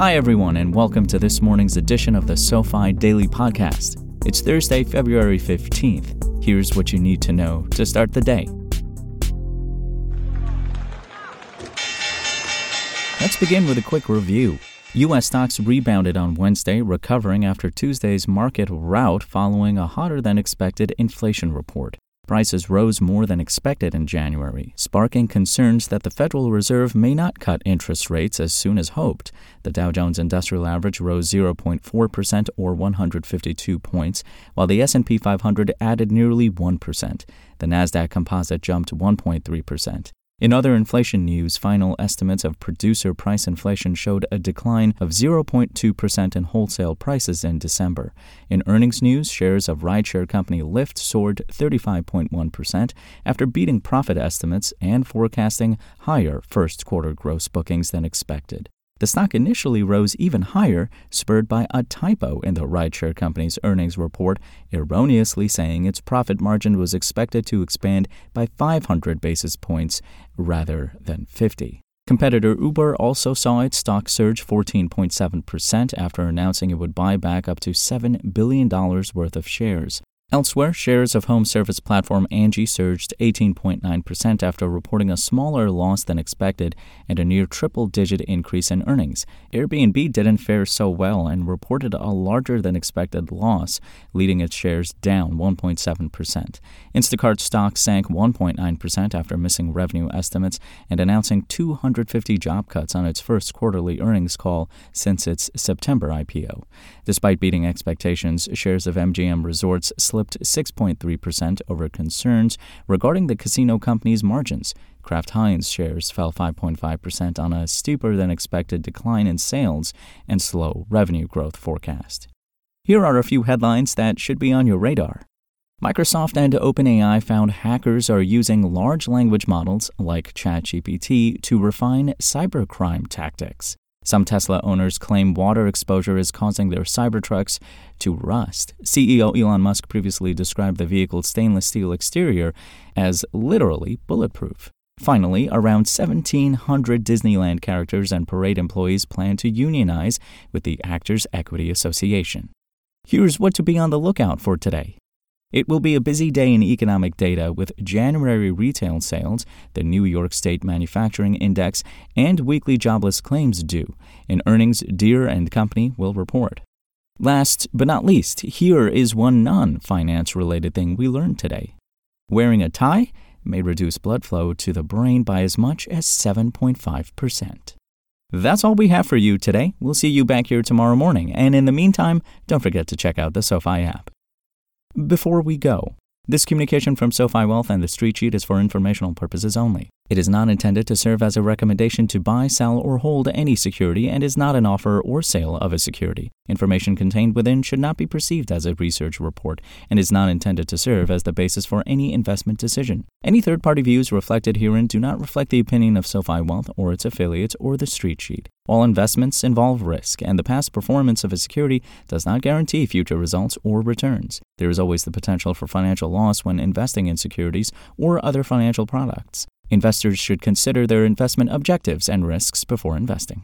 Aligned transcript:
Hi, 0.00 0.14
everyone, 0.14 0.56
and 0.56 0.74
welcome 0.74 1.04
to 1.08 1.18
this 1.18 1.42
morning's 1.42 1.76
edition 1.76 2.14
of 2.14 2.26
the 2.26 2.34
SoFi 2.34 2.94
Daily 2.94 3.28
Podcast. 3.28 4.02
It's 4.26 4.40
Thursday, 4.40 4.82
February 4.82 5.38
15th. 5.38 6.42
Here's 6.42 6.74
what 6.74 6.90
you 6.90 6.98
need 6.98 7.20
to 7.20 7.34
know 7.34 7.66
to 7.72 7.84
start 7.84 8.10
the 8.10 8.22
day. 8.22 8.48
Let's 13.20 13.36
begin 13.38 13.66
with 13.66 13.76
a 13.76 13.84
quick 13.86 14.08
review. 14.08 14.58
U.S. 14.94 15.26
stocks 15.26 15.60
rebounded 15.60 16.16
on 16.16 16.32
Wednesday, 16.32 16.80
recovering 16.80 17.44
after 17.44 17.68
Tuesday's 17.68 18.26
market 18.26 18.70
rout 18.72 19.22
following 19.22 19.76
a 19.76 19.86
hotter 19.86 20.22
than 20.22 20.38
expected 20.38 20.94
inflation 20.96 21.52
report. 21.52 21.98
Prices 22.30 22.70
rose 22.70 23.00
more 23.00 23.26
than 23.26 23.40
expected 23.40 23.92
in 23.92 24.06
January, 24.06 24.72
sparking 24.76 25.26
concerns 25.26 25.88
that 25.88 26.04
the 26.04 26.10
Federal 26.10 26.52
Reserve 26.52 26.94
may 26.94 27.12
not 27.12 27.40
cut 27.40 27.60
interest 27.64 28.08
rates 28.08 28.38
as 28.38 28.52
soon 28.52 28.78
as 28.78 28.90
hoped. 28.90 29.32
The 29.64 29.72
Dow 29.72 29.90
Jones 29.90 30.16
Industrial 30.16 30.64
Average 30.64 31.00
rose 31.00 31.28
0.4% 31.28 32.48
or 32.56 32.72
152 32.72 33.78
points, 33.80 34.22
while 34.54 34.68
the 34.68 34.80
S&P 34.80 35.18
500 35.18 35.72
added 35.80 36.12
nearly 36.12 36.48
1%. 36.48 37.24
The 37.58 37.66
Nasdaq 37.66 38.10
Composite 38.10 38.62
jumped 38.62 38.96
1.3%. 38.96 40.12
In 40.40 40.54
other 40.54 40.74
inflation 40.74 41.26
news, 41.26 41.58
final 41.58 41.94
estimates 41.98 42.44
of 42.44 42.58
producer 42.58 43.12
price 43.12 43.46
inflation 43.46 43.94
showed 43.94 44.24
a 44.32 44.38
decline 44.38 44.94
of 44.98 45.10
0.2% 45.10 46.34
in 46.34 46.44
wholesale 46.44 46.96
prices 46.96 47.44
in 47.44 47.58
December. 47.58 48.14
In 48.48 48.62
earnings 48.66 49.02
news, 49.02 49.30
shares 49.30 49.68
of 49.68 49.80
rideshare 49.80 50.26
company 50.26 50.62
Lyft 50.62 50.96
soared 50.96 51.42
35.1% 51.52 52.92
after 53.26 53.44
beating 53.44 53.82
profit 53.82 54.16
estimates 54.16 54.72
and 54.80 55.06
forecasting 55.06 55.76
higher 56.00 56.40
first 56.48 56.86
quarter 56.86 57.12
gross 57.12 57.46
bookings 57.46 57.90
than 57.90 58.06
expected. 58.06 58.70
The 59.00 59.06
stock 59.06 59.34
initially 59.34 59.82
rose 59.82 60.14
even 60.16 60.42
higher, 60.42 60.90
spurred 61.10 61.48
by 61.48 61.66
a 61.70 61.82
typo 61.82 62.40
in 62.40 62.52
the 62.52 62.66
rideshare 62.66 63.16
company's 63.16 63.58
earnings 63.64 63.96
report, 63.96 64.38
erroneously 64.72 65.48
saying 65.48 65.86
its 65.86 66.02
profit 66.02 66.38
margin 66.38 66.76
was 66.78 66.92
expected 66.92 67.46
to 67.46 67.62
expand 67.62 68.08
by 68.34 68.46
500 68.58 69.18
basis 69.18 69.56
points 69.56 70.02
rather 70.36 70.92
than 71.00 71.26
50. 71.30 71.80
Competitor 72.06 72.54
Uber 72.60 72.94
also 72.96 73.32
saw 73.32 73.60
its 73.60 73.78
stock 73.78 74.06
surge 74.08 74.46
14.7% 74.46 75.94
after 75.96 76.22
announcing 76.22 76.70
it 76.70 76.78
would 76.78 76.94
buy 76.94 77.16
back 77.16 77.48
up 77.48 77.58
to 77.60 77.70
$7 77.70 78.34
billion 78.34 78.68
worth 78.68 79.36
of 79.36 79.48
shares. 79.48 80.02
Elsewhere, 80.32 80.72
shares 80.72 81.16
of 81.16 81.24
home 81.24 81.44
service 81.44 81.80
platform 81.80 82.24
Angi 82.30 82.68
surged 82.68 83.12
18.9% 83.18 84.42
after 84.44 84.68
reporting 84.68 85.10
a 85.10 85.16
smaller 85.16 85.72
loss 85.72 86.04
than 86.04 86.20
expected 86.20 86.76
and 87.08 87.18
a 87.18 87.24
near 87.24 87.46
triple 87.46 87.88
digit 87.88 88.20
increase 88.20 88.70
in 88.70 88.84
earnings. 88.86 89.26
Airbnb 89.52 90.12
didn't 90.12 90.36
fare 90.36 90.64
so 90.64 90.88
well 90.88 91.26
and 91.26 91.48
reported 91.48 91.94
a 91.94 92.10
larger 92.10 92.62
than 92.62 92.76
expected 92.76 93.32
loss, 93.32 93.80
leading 94.12 94.40
its 94.40 94.54
shares 94.54 94.92
down 95.02 95.32
1.7%. 95.32 96.60
Instacart 96.94 97.40
stock 97.40 97.76
sank 97.76 98.06
1.9% 98.06 99.14
after 99.16 99.36
missing 99.36 99.72
revenue 99.72 100.08
estimates 100.14 100.60
and 100.88 101.00
announcing 101.00 101.42
250 101.42 102.38
job 102.38 102.68
cuts 102.68 102.94
on 102.94 103.04
its 103.04 103.18
first 103.18 103.52
quarterly 103.52 104.00
earnings 104.00 104.36
call 104.36 104.70
since 104.92 105.26
its 105.26 105.50
September 105.56 106.10
IPO. 106.10 106.62
Despite 107.04 107.40
beating 107.40 107.66
expectations, 107.66 108.48
shares 108.54 108.86
of 108.86 108.94
MGM 108.94 109.44
Resorts 109.44 109.92
slipped 109.98 110.19
slipped 110.20 110.38
6.3% 110.40 111.62
over 111.68 111.88
concerns 111.88 112.58
regarding 112.86 113.26
the 113.26 113.36
casino 113.36 113.78
company's 113.78 114.22
margins. 114.22 114.74
Kraft 115.02 115.30
Heinz 115.30 115.70
shares 115.70 116.10
fell 116.10 116.30
5.5% 116.30 117.38
on 117.38 117.52
a 117.54 117.66
steeper 117.66 118.16
than 118.16 118.30
expected 118.30 118.82
decline 118.82 119.26
in 119.26 119.38
sales 119.38 119.94
and 120.28 120.42
slow 120.42 120.86
revenue 120.90 121.26
growth 121.26 121.56
forecast. 121.56 122.28
Here 122.84 123.06
are 123.06 123.16
a 123.16 123.24
few 123.24 123.44
headlines 123.44 123.94
that 123.94 124.18
should 124.18 124.38
be 124.38 124.52
on 124.52 124.66
your 124.66 124.78
radar. 124.78 125.22
Microsoft 125.82 126.36
and 126.36 126.52
OpenAI 126.52 127.22
found 127.22 127.52
hackers 127.52 128.10
are 128.10 128.20
using 128.20 128.74
large 128.74 129.08
language 129.08 129.48
models 129.48 129.90
like 129.98 130.34
ChatGPT 130.34 131.40
to 131.40 131.58
refine 131.58 132.12
cybercrime 132.20 133.08
tactics. 133.08 133.76
Some 134.02 134.24
Tesla 134.24 134.60
owners 134.64 134.96
claim 134.96 135.34
water 135.34 135.66
exposure 135.66 136.16
is 136.16 136.30
causing 136.30 136.70
their 136.70 136.84
Cybertrucks 136.84 137.58
to 137.98 138.14
rust. 138.14 138.74
CEO 138.82 139.38
Elon 139.38 139.60
Musk 139.60 139.88
previously 139.88 140.32
described 140.32 140.78
the 140.78 140.86
vehicle's 140.86 141.28
stainless 141.28 141.66
steel 141.66 141.92
exterior 141.92 142.54
as 142.96 143.24
literally 143.32 143.98
bulletproof. 144.06 144.70
Finally, 144.98 145.48
around 145.50 145.86
1,700 145.86 147.04
Disneyland 147.04 147.60
characters 147.60 148.12
and 148.12 148.28
parade 148.28 148.58
employees 148.58 149.04
plan 149.04 149.36
to 149.38 149.48
unionize 149.48 150.18
with 150.52 150.64
the 150.64 150.78
Actors 150.84 151.26
Equity 151.32 151.70
Association. 151.70 152.50
Here's 153.06 153.40
what 153.40 153.54
to 153.54 153.62
be 153.62 153.78
on 153.78 153.90
the 153.90 153.98
lookout 153.98 154.40
for 154.40 154.56
today. 154.56 154.99
It 155.52 155.68
will 155.68 155.80
be 155.80 155.96
a 155.96 156.00
busy 156.00 156.30
day 156.30 156.54
in 156.54 156.62
economic 156.62 157.16
data 157.16 157.52
with 157.52 157.72
January 157.82 158.52
retail 158.52 159.00
sales, 159.00 159.44
the 159.74 159.82
New 159.82 160.04
York 160.04 160.32
State 160.32 160.62
Manufacturing 160.62 161.34
Index, 161.34 161.82
and 162.14 162.40
weekly 162.40 162.78
jobless 162.78 163.20
claims 163.20 163.64
due. 163.64 163.96
In 164.28 164.42
earnings, 164.46 164.80
Deere 164.80 165.26
and 165.26 165.50
Company 165.50 165.92
will 165.96 166.14
report. 166.14 166.60
Last 167.18 167.66
but 167.74 167.88
not 167.88 168.04
least, 168.04 168.40
here 168.42 168.86
is 168.86 169.14
one 169.14 169.42
non 169.42 169.80
finance 169.80 170.36
related 170.36 170.72
thing 170.72 170.94
we 170.94 171.08
learned 171.08 171.38
today. 171.40 171.74
Wearing 172.28 172.62
a 172.62 172.70
tie 172.70 173.10
may 173.44 173.60
reduce 173.60 173.98
blood 173.98 174.24
flow 174.24 174.54
to 174.54 174.72
the 174.72 174.84
brain 174.84 175.24
by 175.24 175.42
as 175.42 175.58
much 175.58 175.88
as 175.88 176.06
7.5%. 176.06 177.74
That's 178.32 178.62
all 178.62 178.76
we 178.76 178.88
have 178.88 179.06
for 179.06 179.16
you 179.16 179.36
today. 179.36 179.74
We'll 179.80 179.94
see 179.94 180.08
you 180.08 180.24
back 180.24 180.46
here 180.46 180.62
tomorrow 180.62 180.94
morning. 180.94 181.32
And 181.32 181.56
in 181.56 181.64
the 181.64 181.72
meantime, 181.72 182.22
don't 182.46 182.62
forget 182.62 182.86
to 182.86 182.96
check 182.96 183.18
out 183.18 183.34
the 183.34 183.42
SoFi 183.42 183.82
app. 183.82 184.10
Before 184.96 185.40
we 185.40 185.56
go, 185.56 185.94
this 186.26 186.44
communication 186.44 186.96
from 186.96 187.12
SoFi 187.12 187.44
Wealth 187.44 187.70
and 187.70 187.80
the 187.80 187.86
Street 187.86 188.16
Sheet 188.16 188.34
is 188.34 188.42
for 188.42 188.58
informational 188.58 189.14
purposes 189.14 189.56
only. 189.56 189.88
It 190.08 190.18
is 190.18 190.28
not 190.28 190.48
intended 190.48 190.88
to 190.88 190.96
serve 190.96 191.22
as 191.22 191.36
a 191.36 191.42
recommendation 191.42 192.08
to 192.08 192.18
buy, 192.18 192.48
sell, 192.48 192.76
or 192.76 192.98
hold 192.98 193.28
any 193.28 193.54
security 193.54 194.08
and 194.08 194.24
is 194.24 194.36
not 194.36 194.56
an 194.56 194.66
offer 194.66 195.00
or 195.00 195.22
sale 195.22 195.56
of 195.56 195.72
a 195.72 195.78
security. 195.78 196.32
Information 196.48 196.96
contained 196.96 197.36
within 197.36 197.62
should 197.62 197.78
not 197.78 197.96
be 197.96 198.06
perceived 198.06 198.50
as 198.50 198.66
a 198.66 198.74
research 198.74 199.20
report 199.20 199.60
and 199.88 200.00
is 200.00 200.10
not 200.10 200.28
intended 200.28 200.66
to 200.66 200.76
serve 200.76 201.08
as 201.08 201.22
the 201.22 201.32
basis 201.32 201.64
for 201.64 201.84
any 201.86 202.12
investment 202.12 202.58
decision. 202.58 203.04
Any 203.22 203.40
third 203.40 203.62
party 203.62 203.82
views 203.82 204.10
reflected 204.10 204.56
herein 204.56 204.88
do 204.88 204.98
not 204.98 205.20
reflect 205.20 205.50
the 205.50 205.60
opinion 205.60 205.96
of 205.96 206.06
SoFi 206.06 206.40
Wealth 206.40 206.68
or 206.76 206.92
its 206.92 207.04
affiliates 207.04 207.54
or 207.60 207.76
the 207.76 207.86
Street 207.86 208.20
Sheet. 208.20 208.48
All 208.70 208.84
investments 208.84 209.42
involve 209.42 209.82
risk, 209.82 210.22
and 210.22 210.38
the 210.38 210.44
past 210.44 210.72
performance 210.72 211.24
of 211.24 211.32
a 211.32 211.36
security 211.36 211.82
does 212.06 212.24
not 212.24 212.40
guarantee 212.40 212.86
future 212.86 213.16
results 213.16 213.58
or 213.64 213.80
returns. 213.80 214.40
There 214.58 214.70
is 214.70 214.78
always 214.78 215.02
the 215.02 215.10
potential 215.10 215.54
for 215.54 215.66
financial 215.66 216.08
loss 216.08 216.44
when 216.44 216.60
investing 216.60 217.08
in 217.08 217.16
securities 217.16 217.72
or 217.98 218.24
other 218.24 218.44
financial 218.44 218.86
products. 218.86 219.48
Investors 219.70 220.20
should 220.20 220.40
consider 220.40 220.86
their 220.86 221.04
investment 221.04 221.50
objectives 221.50 222.08
and 222.08 222.24
risks 222.24 222.62
before 222.62 222.96
investing. 222.96 223.42